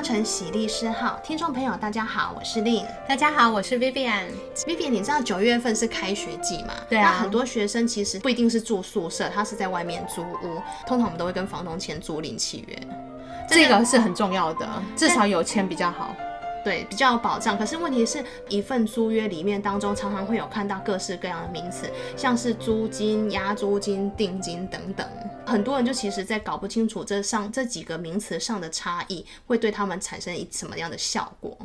[0.00, 4.28] 搭乘喜利诗号，听众朋友大家好，我是 Lin，大家好，我是 Vivian。
[4.66, 6.72] Vivian，你知道九月份是开学季嘛？
[6.88, 7.10] 对啊。
[7.10, 12.78] 那很多学生其实不一定是住宿舍，他是在外面租屋，通常我们都会跟房东签租赁契约，
[13.46, 16.16] 这个是很重要的，至少有签比较好。
[16.64, 17.58] 对，比较有保障。
[17.58, 25.06] 可是问题是一份租约里面当中，常常会有看到各式各样的名词，像是租金、押租金、定金等等。
[25.50, 31.56] 很多人就其实在搞不清楚这上这几个名词上的差异，会对他们产生一什么样的效果。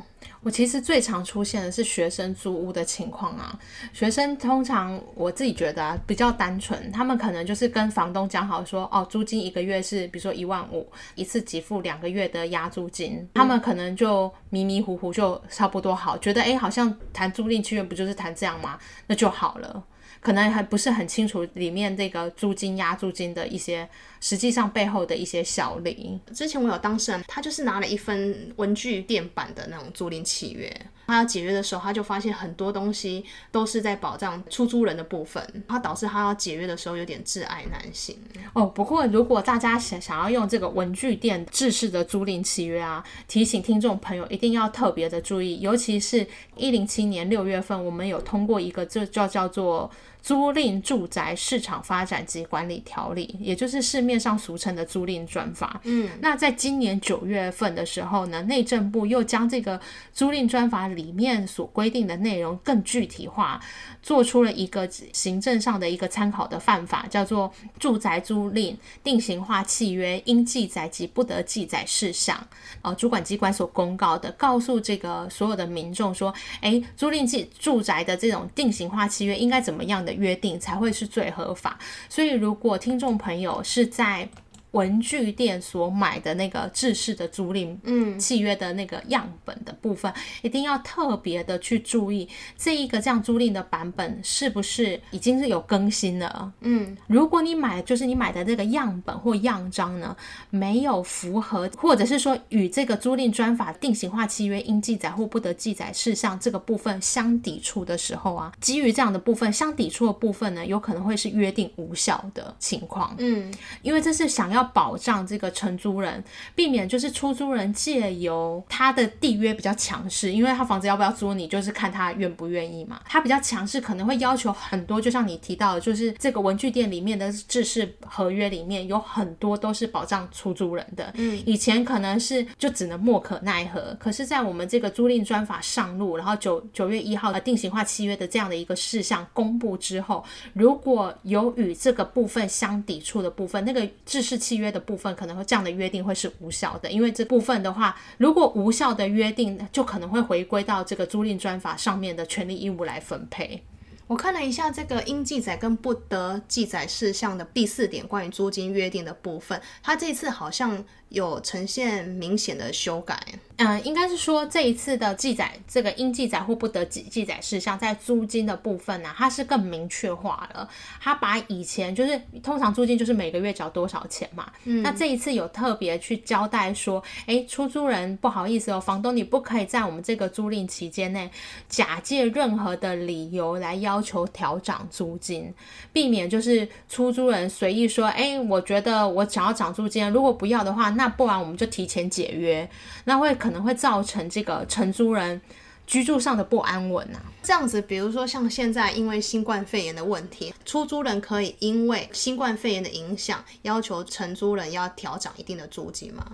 [0.41, 3.57] 我其实最常出现的是学生租屋的情况啊。
[3.93, 18.77] 学生通常我自己觉得啊，比较单纯，他们可能就是跟房东讲好说，哦，租金一个月是比如说一万五，一次给付两个月的押租金，嗯，他们可能就迷迷糊糊就差不多好，觉得诶，好像谈租赁契约不就是谈这样吗？
[19.07, 19.83] 那就好了。
[20.25, 23.87] 可能还不是很清楚里面这个租金押租金的一些
[24.19, 26.19] 实际上背后的一些小零。
[26.33, 38.17] 之前我有当事人，他就是拿了一份文具店版的那种租赁契约，他要解约的时候，他就发现很多东西都是在保障出租人的部分，他导致他要解约的时候有点挚爱难行。
[38.53, 49.91] 哦，不过如果大家想想要用这个文具店制式的租赁契约啊，提醒听众朋友一定要特别的注意，尤其是一零七年六月份，我们有通过一个就叫叫做。
[50.25, 55.79] 租赁住宅市场发展及管理条例，也就是市面上俗称的租赁专法。
[55.83, 59.79] 嗯，那在今年九月份的时候呢，内政部又将这个
[60.11, 63.61] 租赁专法里面所规定的内容更具体化，
[64.01, 72.35] 做出了一个行政上的一个参考的范法，叫做住宅租赁定型化契约应记载及不得记载事项。
[72.81, 81.77] 呃，主管机关所公告的，告诉这个所有的民众说，哎，租赁住住宅的这种定型化契约应该怎么样的约定才会是最合法，
[82.09, 84.27] 所以如果听众朋友是在
[84.75, 92.27] 文具店所买的那个制式的租赁嗯契约的那个样本的部分，嗯、一定要特别的去注意
[92.57, 96.51] 这一个这样租赁的版本是不是已经是有更新了。
[96.59, 100.13] 嗯，如果你买就是你买的这个样本或样章呢，
[100.49, 113.15] 没有符合，或者是说与这个租赁专法定型化契约应记载或不得记载事项这个部分相抵触的时候啊，基于这样的部分相抵触的部分呢，有可能会是约定无效的情况。
[113.19, 113.49] 嗯，
[113.81, 114.64] 因为这是想要。
[114.65, 116.23] 保障这个承租人，
[116.55, 123.01] 避免就是出租人借由他的缔约比较强势，因为他房子要不要租，你就是看他愿不愿意嘛。
[123.05, 131.11] 他比较强势，可能会要求很多，就像你提到的，就是这个文具店里面的制式合约里面有很多都是保障出租人的。
[131.15, 153.63] 嗯，以前可能是就只能莫可奈何，可是，在我们这个租赁专法上路，然后九九月一号呃定型化契约的这样的一个事项公布之后，如果有与这个部分相抵触的部分，那个制式契约的部分可能会这样的约定会是无效的，因为这部分的话，如果无效的约定，就可能会回归到这个租赁专法上面的权利义务来分配。
[154.07, 163.17] 我看了一下这个应记载跟不得记载事项的第四点，关于租金约定的部分，它这次好像有呈现明显的修改。
[163.57, 170.67] 嗯，应该是说这一次的记载，这个应记载或不得记记载事项，在租金的部分呢、啊，它是更明确化了。
[170.99, 181.31] 它把以前就是通常租金就是每个月缴多少钱嘛，嗯，那这一次有特别去交代说，哎，出租人不好意思哦，房东你不可以在我们这个租赁期间内
[181.69, 185.53] 假借任何的理由来要求调涨租金，
[185.93, 192.67] 避免就是出租人随意说，哎，我觉得我想要涨租金，如果不要的话，那不然我们就提前解约，
[193.03, 193.35] 那会。
[193.45, 195.39] 可能会造成这个承租人
[195.85, 197.21] 居住上的不安稳啊。
[197.43, 206.25] 这样子，比如说像现在因为新冠肺炎的问题，出租人可以因为新冠肺炎的影响，要求承租人要调涨一定的租金吗？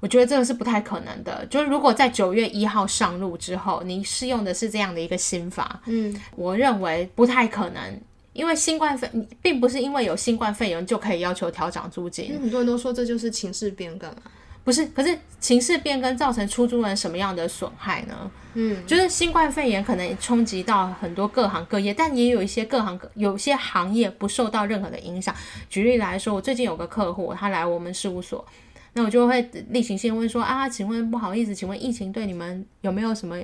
[0.00, 1.44] 我觉得这个是不太可能的。
[1.46, 8.00] 就是如果在九月一号上路之后，你适用的是这样的一个新法，嗯，我认为不太可能，
[8.34, 9.10] 因为新冠肺
[9.40, 12.38] 并不是因为有新冠肺炎就可以要求调涨租金。
[12.38, 14.16] 很多人都说这就是情势变更啊。
[14.64, 18.30] 不是，可是情势变更造成出租人什么样的损害呢？
[18.54, 25.34] 嗯，就是新冠肺炎可能冲击到很多各行各业，但也有一些各行各有些行业不受到任何的影响。
[25.68, 28.42] 举例来说，我最近有个客户，他来我们事务所，
[28.94, 33.36] 那我就会例行性问说啊，请问不好意思，请问疫情对你们有没有什么？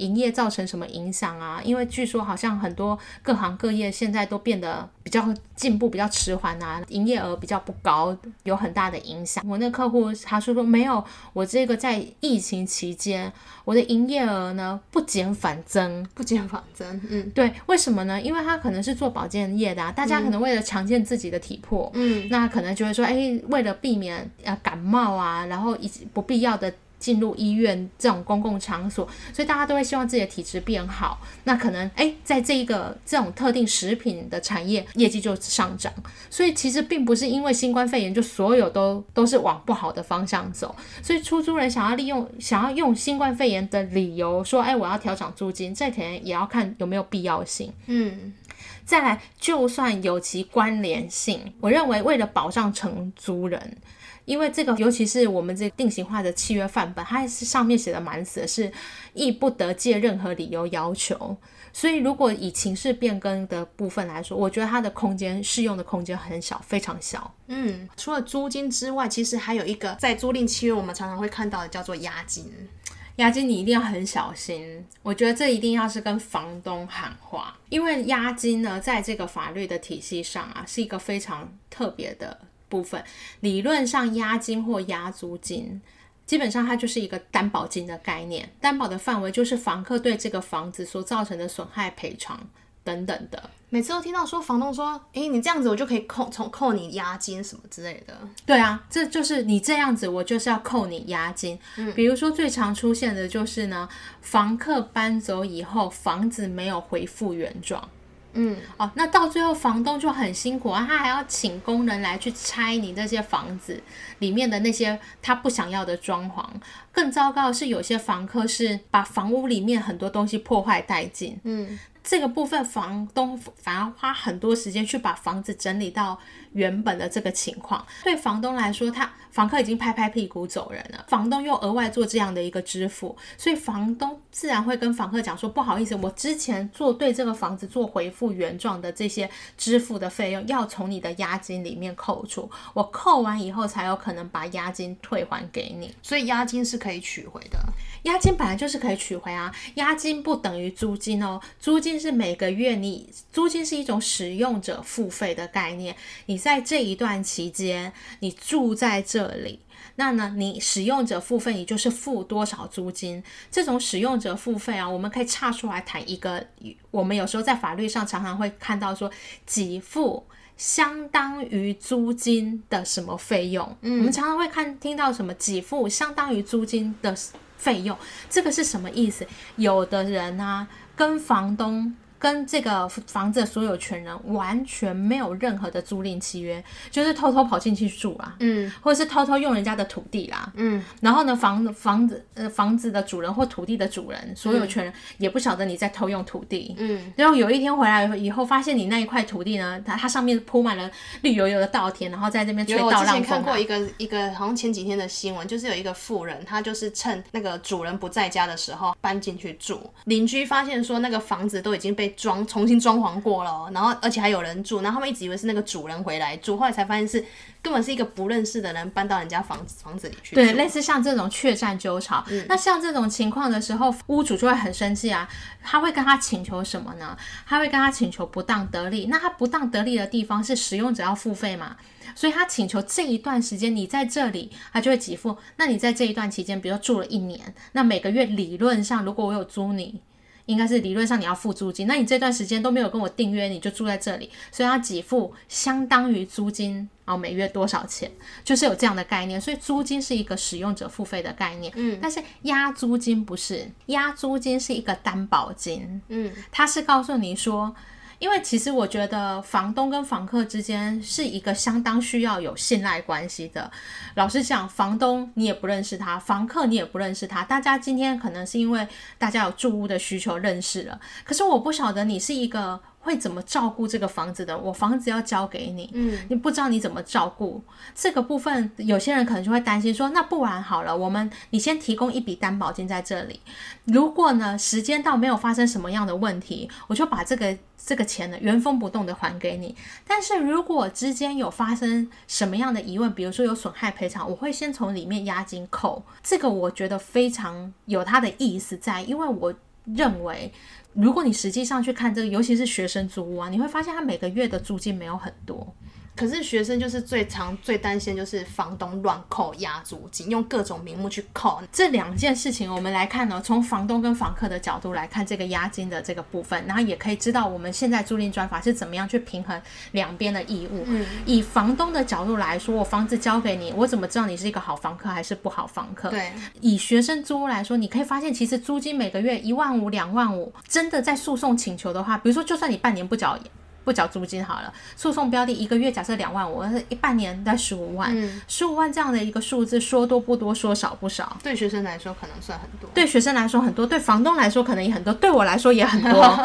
[0.00, 1.60] 营业造成什么影响啊？
[1.62, 9.44] 因为据说好像很多各行各业现在都变得比较进步比较迟缓啊，营业额比较不高，有很大的影响。
[9.46, 13.30] 我那客户他说说没有，我这个在疫情期间，
[13.64, 17.00] 我的营业额呢不减反增，不减反增。
[17.08, 18.20] 嗯，对，为什么呢？
[18.20, 26.72] 因为他可能是做保健业的啊，大家可能为了强健自己的体魄，嗯，那可能就会说，哎，为了避免呃感冒啊，然后以及不必要的。
[27.00, 31.18] 进入医院这种公共场所，所以大家都会希望自己的体质变好。
[31.42, 35.92] 那可能哎，在这一个这种特定食品的产业，业绩就上涨。
[36.28, 40.76] 所以其实并不是因为新冠肺炎就所有都都是往不好的方向走。
[41.02, 47.72] 所以出租人想要利用想要用新冠肺炎的理由说，哎，我要调涨租金，这可能也要看有没有必要性。
[47.86, 48.34] 嗯。
[48.84, 53.76] 再来，就算有其关联性，我认为为了保障承租人，
[54.24, 58.70] 因为这个尤其是我们这定型化的契约范本，它是上面写的蛮死的，是
[59.14, 61.36] 亦不得借任何理由要求。
[61.72, 67.32] 所以，如果以情势变更的部分来说，我觉得它的空间适用的空间很小，非常小。
[67.46, 72.52] 嗯，除了租金之外，其实还有一个在租赁契约我们常常会看到的，叫做押金。
[73.16, 82.40] 押金你一定要很小心，我觉得这一定要是跟房东喊话，因为押金呢，在这个法律的体系上啊，是一个非常特别的
[82.70, 83.04] 部分。
[83.40, 85.82] 理论上，押金或押租金，
[86.24, 92.48] 基本上它就是一个担保金的概念，担保的范围就是房客对这个房子所造成的损害赔偿。
[92.82, 98.18] 等等的，每次都听到说房东说，哎、欸，你这样子我就可以扣从扣你押金什么之类的。
[98.46, 101.58] 对啊，这就是你这样子，我就是要扣你押金。
[101.76, 103.86] 嗯，比如说最常出现的就是呢，
[104.22, 107.86] 房客搬走以后，房子没有恢复原状。
[108.32, 113.82] 嗯，哦，那到最后房东就很辛苦啊，他还要请工人来去拆你这些房子
[114.20, 116.44] 里面的那些他不想要的装潢。
[116.92, 121.38] 更糟糕的是，有些房客是把房屋里面很多东西破坏殆尽。
[121.44, 121.78] 嗯。
[122.10, 126.18] 这个部分，房东反而花很多时间去把房子整理到
[126.54, 127.86] 原本的这个情况。
[128.02, 142.50] 对房东来说，他房客已经拍拍屁股走人了，房东又额外做这样的一个支付，所以房东自然会跟房客讲说：“不好意思，我之前做对这个房子做回复原状的这些支付的费用，要从你的押金里面扣除。
[142.74, 145.94] 我扣完以后，才有可能把押金退还给你。
[146.02, 147.60] 所以押金是可以取回的。
[148.02, 151.99] 押金本来就是可以取回啊，押金不等于租金哦，租金。
[152.00, 155.94] 是每个月你租金是一种使用者付费的概念，
[156.26, 159.60] 你在这一段期间你住在这里，
[159.96, 163.22] 那呢你使用者付费，你就是付多少租金？
[163.50, 166.44] 这种使用者付费啊，我们可以岔出来谈一个，
[166.90, 169.10] 我们有时候在法律上常常会看到说，
[169.46, 170.24] 给付
[170.56, 173.76] 相当于租金的什么费用？
[173.82, 177.14] 嗯，我们常常会看听到什么给付相当于租金的
[177.56, 177.96] 费用，
[178.28, 179.26] 这个是什么意思？
[179.56, 180.68] 有的人呢、啊？
[181.00, 181.94] 跟房东。
[182.20, 200.90] 跟这个房子的所有权人完全没有任何的租赁契约，就是偷偷跑进去住啊，嗯，或者是偷偷用人家的土地啦，嗯，然后呢，房房子呃房子的主人或土地的主人所有权人也不晓得你在偷用土地，嗯，然后有一天回来以后，发现你那一块土地呢，它它上面铺满了
[201.22, 203.12] 绿油油的稻田，然后在这边吹稻浪风啊。
[203.12, 213.00] 我之前看过一个一个好像前几天的新闻，就是有一个富人，他就是趁那个主人不在家的时候搬进去住，邻居发现说那个房子都已经被装重新装。
[213.00, 217.24] 潢过了，然后而且还有人住，然后他们一直以为是那个主人回来住，后来才发现是
[217.62, 220.34] 根本是一个不认识的人搬到人家房子房子里去。
[220.34, 225.26] 对，类似像这种确战纠缠，嗯，那像这种情况的时候，屋主就会很生气啊，
[225.62, 227.16] 他会跟他请求什么呢？
[227.46, 229.06] 他会跟他请求不当得利。
[229.06, 231.76] 那他不当得利的地方是使用者要付费嘛？
[232.14, 235.38] 所以他请求这一段时间你在这里，他就会给付。
[235.56, 240.02] 那你在这一段期间，比如说住了一年，那每个月理论上，如果我有租你。
[240.50, 248.10] 应该是理论上你要付租金，那你这段时间都没有跟我订约，你就住在这里，所以要给付相当于租金，然后每月多少钱，
[248.44, 249.40] 就是有这样的概念。
[249.40, 257.74] 所以租金是一个使用者付费的概念，嗯，但是押租金不是，押租金是一个担保金，嗯，它是告诉你说。
[258.20, 263.68] 因为其实我觉得房东跟房客之间是一个相当需要有信赖关系的。
[264.14, 267.42] 老实讲，房东你也不认识他，房客你也不认识他。
[267.42, 268.86] 大家今天可能是因为
[269.16, 274.56] 大家有住屋的需求认识了，可是我不晓得你是一个会怎么照顾这个房子的。
[274.56, 277.62] 我房子要交给你，嗯，你不知道你怎么照顾
[277.94, 283.40] 这个部分，有些人可能就会担心说，那不然好了，我们你先提供一笔担保金在这里，
[283.84, 287.56] 如果呢时间到没有发生什么样的问题，我就把这个。
[287.82, 289.74] 这个钱呢，原封不动的还给你。
[290.06, 296.04] 但是如果之间有发生什么样的疑问，比如说有损害赔偿，我会先从里面押金扣。
[296.22, 299.54] 这个我觉得非常有它的意思在，因为我
[299.84, 300.52] 认为，
[300.92, 305.74] 如果你实际上去看这个，尤其是学生租屋啊，你会发现他每个月的租金没有很多。
[306.20, 311.62] 可是学生就是最常最担心就是房东乱扣押租金，用各种名目去扣。
[311.72, 319.58] 这两件事情，我们来看呢，从房东跟房客的角度来看这个押金的这个部分，然后也可以知道我们现在租赁专法是怎么样去平衡
[319.92, 320.84] 两边的义务。
[320.88, 326.10] 嗯，以房东的角度来说，我房子交给你，我怎么知道你是一个好房客还是不好房客？
[326.10, 326.30] 对。
[326.60, 333.38] 以学生租屋来说，你可以发现，其实租金每个月一万五、两万五，真的在诉讼请求的话，比如说，就算你半年不缴。
[333.84, 338.14] 不缴租金好了，诉讼标的一个月假设两万五，一半年在十五万，
[338.46, 341.36] 十五万这样的一个数字，说多不多，说少不少。
[341.42, 346.36] 对学生来说可能算很多，对学生来说很多，对房东来说可能也很多，对我来说也很多，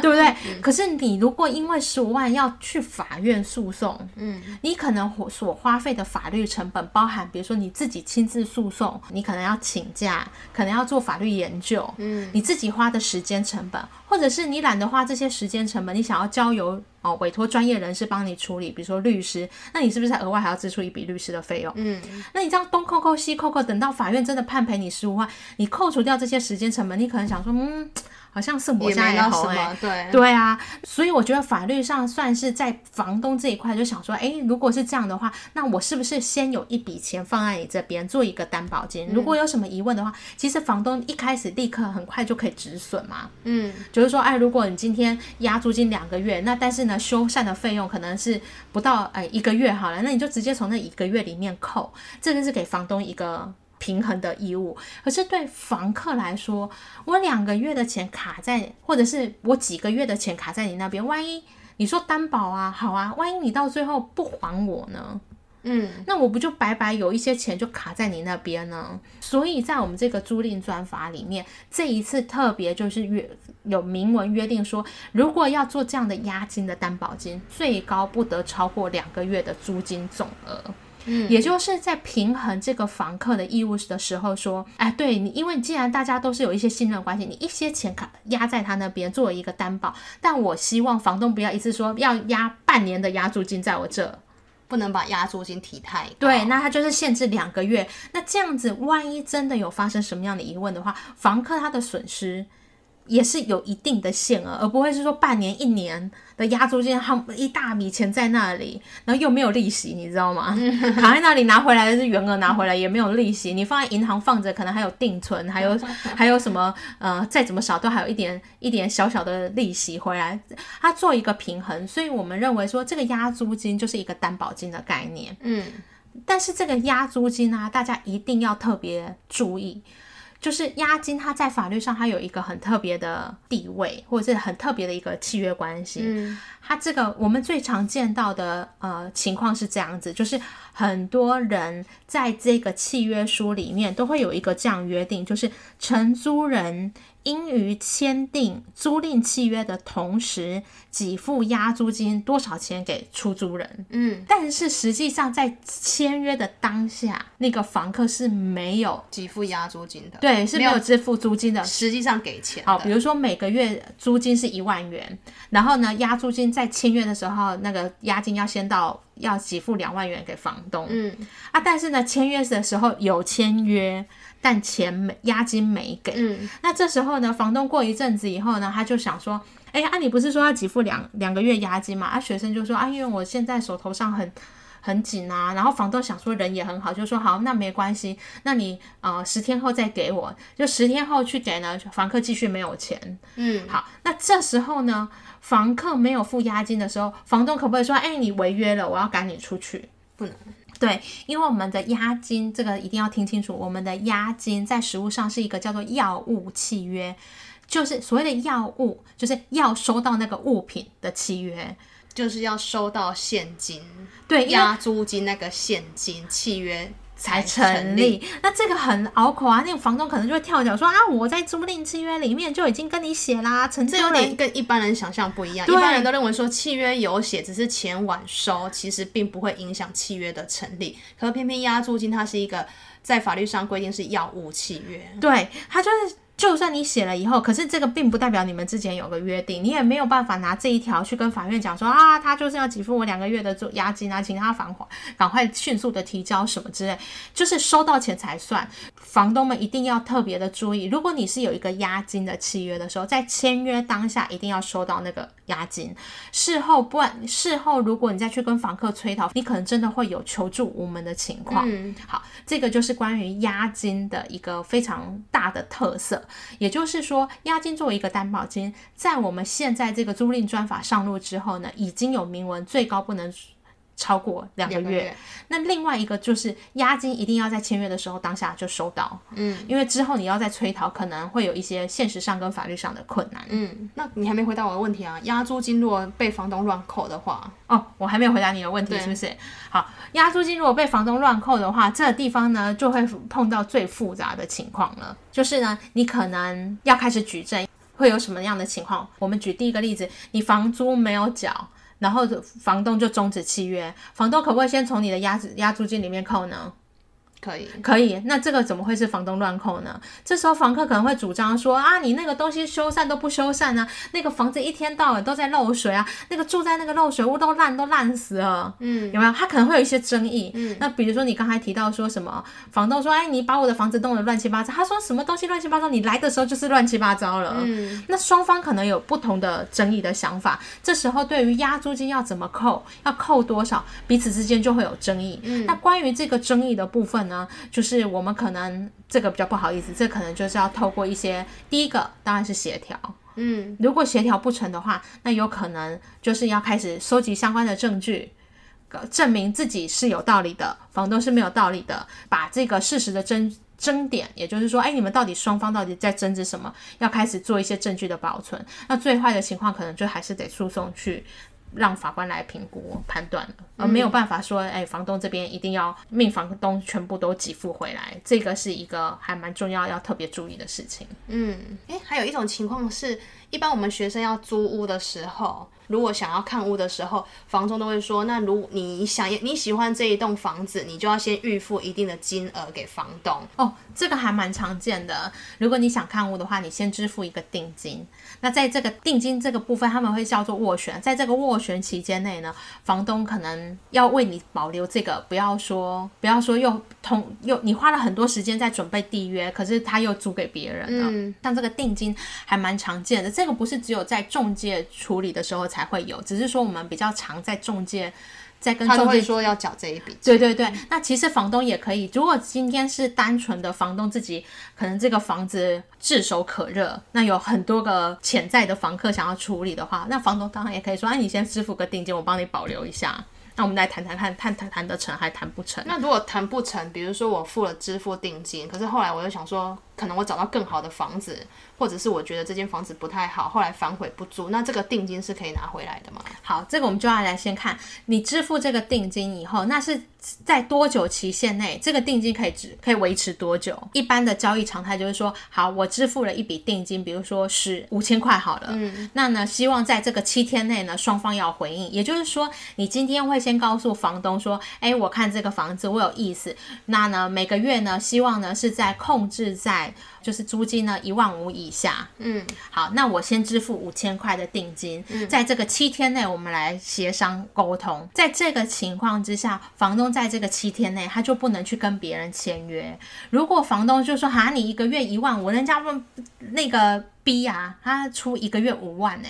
[0.00, 0.26] 对不对？
[0.28, 13.80] 嗯、可是你如果因为十五万要去法院诉讼，嗯，你可能所花费的法律成本包含，比如说你自己亲自诉讼，你可能要请假，可能要做法律研究，嗯，你自己花的时间成本。
[14.10, 21.72] 或者是你懒得花这些时间成本，你想要交由 out 哦委托专业人士帮你处理，比如说律师，那你是不是额外还要支出一笔律师的费用？
[21.76, 22.00] 嗯，
[22.32, 27.90] 那你这样东扣扣西扣扣，等到法院真的判赔你十五万，你扣除掉这些时间成本，你可能想说，嗯。
[28.30, 39.08] 好像圣母家也好哎，对对啊，所以我觉得法律上算是在房东这一块就想说，哎，如果是这样的话，那我是不是先有一笔钱放在你这边做一个担保金？
[39.12, 43.30] 如果有什么疑问的话，其实房东一开始立刻很快就可以止损嘛。
[43.44, 48.40] 嗯，就是说，哎，如果你今天押租金两个月，那但是那，修缮的费用可能是
[48.72, 53.54] 不到哎一个月好了，那你就直接从那一个月里面扣，这个是给房东一个。
[53.80, 56.68] 平衡的义务，可是对房客来说，
[57.04, 61.44] 我两个月的钱卡在，或者是我几个月的钱卡在你那边，万一
[61.76, 65.20] 你说担保啊，好啊，万一你到最后不还我呢？
[65.70, 68.98] 嗯，那我不就白白有一些钱就卡在你那边呢？
[69.20, 73.28] 所以在我们这个租赁专法里面，这一次特别就是约
[73.64, 80.62] 有明文约定说，如果要做这样的押金的担保金，最高不得超过两个月的租金总额。
[81.10, 94.18] 嗯，也就是在平衡这个房客的义务的时候说，哎，对你，因为既然大家都是有一些信任关系，你一些钱卡压在他那边作为一个担保，但我希望房东不要一次说要压半年的押租金在我这，
[94.68, 96.06] 不能把押租金提太。
[96.18, 97.88] 对，那他就是限制两个月。
[98.12, 102.46] 那这样子，万一真的有发生什么样的疑问的话，房客他的损失。
[103.08, 110.56] 也是有一定的限额，而不会是说半年、一年的押租金，还一大笔钱在那里，然后又没有利息，你知道吗？
[110.94, 113.54] 躺在那里拿回来的是原额拿回来，也没有利息。
[113.54, 115.76] 你放在银行放着，可能还有定存，还有
[116.14, 120.38] 还有什么呃，再怎么少都还有一点一点小小的利息回来，
[120.80, 121.88] 它做一个平衡。
[121.88, 125.36] 所以我们认为说，这个押租金就是一个担保金的概念。
[125.40, 125.64] 嗯，
[126.26, 129.82] 但是这个押租金呢、啊，大家一定要特别注意。
[130.40, 136.00] 就是押金，它在法律上它有一个很特别的地位，或者是很特别的一个契约关系。
[136.04, 140.40] 嗯，它这个我们最常见到的呃情况是这样子，就是
[140.78, 146.94] 很多人在这个契约书里面都会有一个这样约定，就是承租人。
[147.24, 153.86] 应于签订租赁契约的同时，给付押租金多少钱给出租人？
[153.90, 162.64] 嗯，但是实际上在签约的当下，那个房客是没有给付押租金的，对，是没有支付租金的，实际上给钱。
[162.64, 165.18] 好，比如说每个月租金是一万元，
[165.50, 170.86] 然后呢，押租金在签约的时候，那个押金要先到，要给付两万元给房东。
[170.88, 171.14] 嗯，
[171.52, 174.06] 啊，但是呢，签约的时候有签约。
[174.40, 179.38] 但钱没押金没给，嗯，那这时候呢，房东过一阵子以后呢，他就想说，
[179.72, 182.06] 哎呀，啊，你不是说要给付两两个月押金吗？
[182.06, 184.32] 啊，学生就说，啊，因为我现在手头上很
[184.80, 195.08] 很紧啊，然后房东想说人也很好，就说好，那没关系，那你呃十天后再给我，就十天后去给呢，房客继续没有钱，嗯，好，那这时候呢，
[195.40, 199.88] 房客没有付押金的时候，房东可不可以说，哎，你违约了，我要赶你出去？
[200.18, 200.34] 不能。
[200.78, 203.54] 对，因为我们的押金，这个一定要听清楚。
[203.54, 207.16] 我们的押金在实物上是一个叫做药物契约，
[207.66, 211.74] 就是所谓的药物，就是要收到那个物品的契约，
[212.14, 213.82] 就是要收到现金。
[214.28, 216.92] 对，押租金那个现金契约。
[217.18, 219.64] 才成立，那这个很拗口啊！
[219.66, 224.00] 那个房东可能就会跳脚说啊，我在租赁契约里面就已经跟你写啦，承租人。
[224.00, 225.66] 这有点跟一般人想象不一样。
[225.66, 230.96] 一般人都认为说契约有写，只是钱晚收，其实并不会影响契约的成立。
[231.18, 232.64] 可是偏偏押租金它是一个
[233.02, 246.96] 在法律上规定是要物契约，对，它就是就算你写了以后，可是这个并不代表你们之间有个约定，你也没有办法拿这一条去跟法院讲说啊，他就是要给付我两个月的做押金啊，请他返还，赶快迅速的提交什么之类，
[247.34, 248.66] 就是收到钱才算。
[248.94, 255.92] 房东们一定要特别的注意，如果你是有一个押金的契约的时候，在签约当下一定要收到那个押金。
[256.30, 261.64] 事后不然，事后如果你再去跟房客催讨，你可能真的会有求助无门的情况。
[261.68, 266.22] 嗯，好，这个就是关于押金的一个非常大的特色。
[266.58, 273.32] 也就是说，押金作为一个担保金，在我们现在这个租赁专法上路之后呢，已经有明文，最高不能
[273.98, 275.14] 超过两个月。
[275.48, 283.44] 那另外一个就是押金一定要在签约的时候当下就收到，嗯，因为之后你要再催讨，可能会有一些现实上跟法律上的困难。
[283.48, 285.18] 嗯，那你还没回答我的问题啊？
[285.24, 289.36] 押租金如果被房东乱扣的话，哦，我还没有回答你的问题，是不是？
[289.68, 299.08] 好，押租金如果被房东乱扣的话，这个地方呢就会碰到最复杂的情况了，就是呢，你可能要开始举证，会有什么样的情况？
[299.18, 301.68] 我们举第一个例子，你房租没有缴。
[301.98, 306.72] 然后房东就终止契约，房东可不可以先从你的押押租金里面扣呢？
[307.40, 310.00] 可以，可以，那这个怎么会是房东乱扣呢？
[310.24, 319.32] 这时候房客可能会主张说啊，你那个东西修缮都不修缮啊，那个房子一天到晚都在漏水啊，那个住在那个漏水屋都烂都烂死了，嗯，有没有？
[319.32, 322.42] 他可能会有一些争议，嗯，那比如说你刚才提到说什么，
[322.72, 325.88] 房东说，哎，你把我的房子弄得乱七八糟，他说什么东西乱七八糟？
[325.88, 337.46] 你来的时候就是乱七八糟了，嗯，那双方可能有不同的争议的想法，这时候对于押租金要怎么扣，要扣多少，彼此之间就会有争议，嗯，那关于这个争议的部分呢？
[337.70, 342.98] 就是我们可能这个比较不好意思，这可能就是要透过一些第一个当然是协调，
[343.36, 348.32] 嗯，如果协调不成的话，那有可能就是要开始收集相关的证据，
[349.10, 358.64] 证明自己是有道理的，房东是没有道理的，把这个事实的争争点，也就是说，哎，你们到底双方到底在争执什么，要开始做一些证据的保存。
[358.88, 361.24] 那最坏的情况可能就还是得诉讼去。
[361.74, 371.06] 让法官来评估判断了，而没有办法说，哎，房东这边一定要命房东全部都给付回来，这个是一个还蛮重要要特别注意的事情。
[371.28, 373.20] 嗯，诶，还有一种情况是，
[373.50, 375.68] 一般我们学生要租屋的时候。
[375.88, 383.42] 如果想要看屋的时候，房东都会说：那如你想你喜欢这一栋房子，你就要先预付一定的金额给房东。
[383.56, 385.32] 哦，这个还蛮常见的。
[385.58, 388.06] 如果你想看屋的话，你先支付一个定金。
[388.40, 391.00] 那在这个定金这个部分，他们会叫做斡旋。
[391.00, 401.10] 在这个斡旋期间内呢，房东可能要为你保留这个，不要说不要说又通又你花了很多时间在准备缔约，可是他又租给别人了。
[401.10, 403.30] 嗯，像这个定金还蛮常见的。
[403.30, 405.77] 这个不是只有在中介处理的时候才。
[405.78, 408.12] 才会有，只是说我们比较常在中介，
[408.58, 410.16] 在跟中介说要缴这一笔。
[410.24, 412.10] 对对对，那其实房东也可以。
[412.12, 414.44] 如果今天是单纯的房东自己，
[414.76, 425.82] 可能这个房子炙手可热，那有很多个潜在的房客想要处理的话，那房东当然也可以说：“哎，你先支付个定金，我帮你保留一下。”那我们来谈谈看，谈谈谈得成还谈不成？
[425.86, 431.46] 那如果谈不成，比如说我付了支付定金，可是后来我又想说，可能我找到更好的房子。
[431.78, 436.20] 或者是我觉得这间房子不太好，后来反悔不租，那这个定金是可以拿回来的吗？
[436.42, 440.02] 好，这个我们就要来先看你支付这个定金以后，那是
[440.44, 443.80] 在多久期限内，这个定金可以支可以维持多久？
[443.92, 456.56] 一般的交易常态就是说，好，我支付了一笔定金，比如说是五千块好了，嗯，那呢，希望在这个七天内呢，双方要回应，也就是说，你今天会先告诉房东说，哎，我看这个房子我有意思，
[456.86, 459.87] 那呢，每个月呢，希望呢是在控制在。
[460.22, 472.98] 就是租金呢一万五以下，嗯，好，那我先支付五千块的定金，嗯，在这个七天内我们来协商沟通，在这个情况之下，房东在这个七天内他就不能去跟别人签约。
[473.30, 476.04] 如果房东就说哈，你一个月一万五，人家问
[476.50, 479.28] 那个 B 啊，他出一个月五万呢。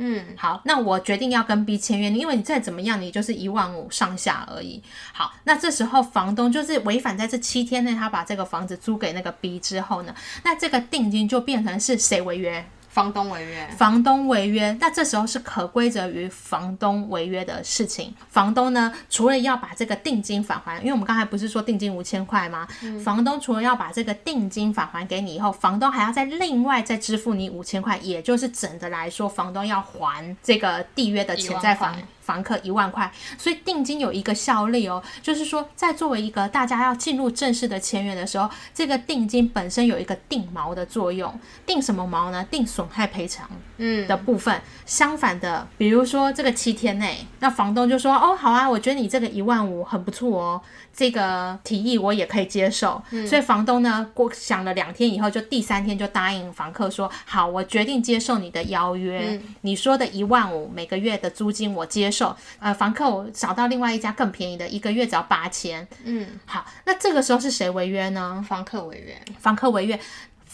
[0.00, 4.80] 嗯，好，那我决定要跟 B 签约，因为你再怎么样，你就是一万五上下而已。
[5.12, 12.64] 好，那这时候房东就是违反在这七天内，他把这个房子租给那个 B 之后呢，那这个定金就变成是谁违约？
[12.98, 18.12] 房东违约，房东违约，那这时候是可归责于房东违约的事情。
[18.28, 22.66] 房东呢，除了要把这个定金返还，因为我们刚才不是说定金五千块吗？
[22.82, 22.98] 嗯。
[22.98, 31.94] 房东除了要把这个定金返还给你以后，房东还要再另外再支付你五千块，也就是整的来说，房东要还这个缔约的钱再返
[32.28, 33.10] 房客一万块。
[33.38, 41.32] 所以定金有一个效力哦，就是说在作为一个大家要进入正式的签约的时候，这个定金本身有一个定毛的作用。
[41.64, 42.44] 定什么毛呢？
[42.50, 44.54] 定损害赔偿嗯的部分。
[44.54, 50.60] 嗯、相反的，比如说这个七天内，那房东就说哦好啊，我觉得你这个一万五很不错哦，
[50.94, 53.02] 这个提议我也可以接受。
[53.10, 59.20] 嗯、所以房东呢过想了两天以后，就第三天就答应房客说好，我决定接受你的邀约。
[59.30, 62.36] 嗯、你说的一万五每个月的租金我接受。
[62.58, 65.86] 呃，房客我找到另外一家更便宜的，一个月只要八千。
[66.04, 68.44] 嗯，好，那这个时候是谁违约呢？
[68.48, 69.16] 房客违约。
[69.38, 69.98] 房客违约。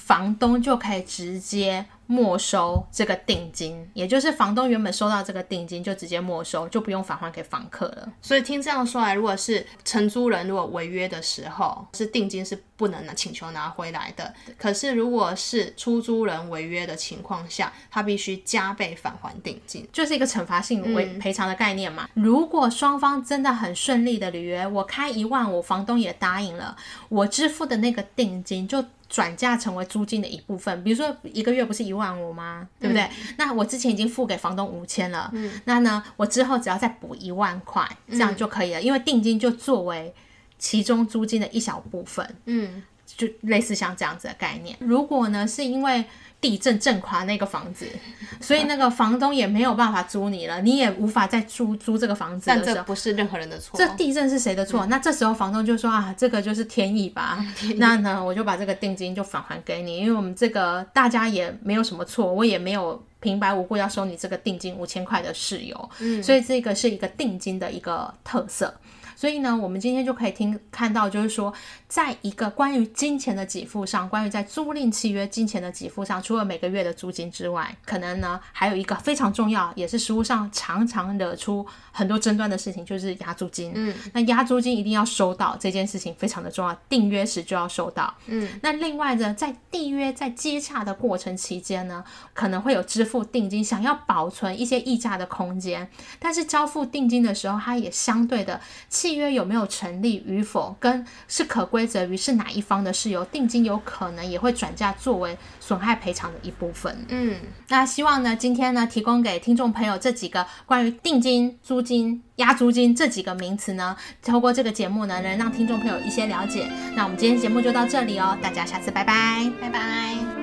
[0.04, 8.12] 房东就可以直接没收这个定金，也就是房东原本收到这个定金就直接没收，就不用返还给房客了。
[8.20, 14.34] 所以听这样说来，如果是承租人如果违约的时候，是定金是不能拿请求拿回来的。
[14.58, 22.06] 可是如果是出租人违约的情况下，他必须加倍返还定金，就是一个惩罚性为赔偿的概念嘛。
[22.14, 26.76] 嗯、如果双方真的很顺利的履约，我开一万五，房东也答应了，
[27.08, 28.84] 我支付的那个定金就。
[29.08, 32.68] 转嫁成为租金的一部分，比如说一个月不是一万五吗？
[32.80, 33.02] 对不对？
[33.02, 40.14] 嗯、那我之前已经付给房东五千了，嗯、那呢，我之后只要再补一万块，这样就可以了，嗯、因为定金就作为
[40.58, 42.82] 其中租金的一小部分，嗯，
[43.16, 44.76] 就类似像这样子的概念。
[44.80, 46.04] 如果呢，是因为
[46.40, 47.86] 地震震垮那个房子，
[48.38, 52.44] 所以那个房东也没有办法租你了，你也无法再租租这个房子。
[52.46, 53.78] 但这不是任何人的错。
[53.78, 54.84] 这地震是谁的错？
[54.84, 57.42] 嗯、那这时候房东就说啊，这个就是天意吧。
[57.62, 65.90] 意那呢，我就把这个定金就返还给你，因为我们这个大家也没有什么错，我也没有平白无故要收你这个定金五千块的事由。
[66.00, 68.74] 嗯，所以这个是一个定金的一个特色。
[69.24, 71.50] 所以呢，我们今天就可以听看到，就是说，
[71.88, 83.72] 在一个关于金钱的给付上，关于在租赁契约金钱的给付上，除了每个月的租金之外，可能呢还有一个非常重要，也是实务上常常惹出很多争端的事情，就是押租金。
[83.74, 88.12] 嗯，那押租金一定要收到，这件事情非常的重要，订约时就要收到。
[88.26, 98.60] 嗯，那另外呢，在缔约在接洽的过程期间呢，可能会有支付定金，想要保存一些议价的空间，但是交付定金的时候，它也相对的。
[99.14, 107.06] 契约有没有成立与否，跟是可归责于是哪一方的事由，定金有可能也会转嫁作为损害赔偿的一部分。
[107.08, 107.36] 嗯，
[107.68, 116.68] 那希望呢，今天呢，提供给听众朋友这几个关于定金、租金、押租金这几个名词呢，透过这个节目呢，能让听众朋友一些了解。
[116.96, 120.33] 那我们今天节目就到这里哦，大家下次拜拜，拜拜。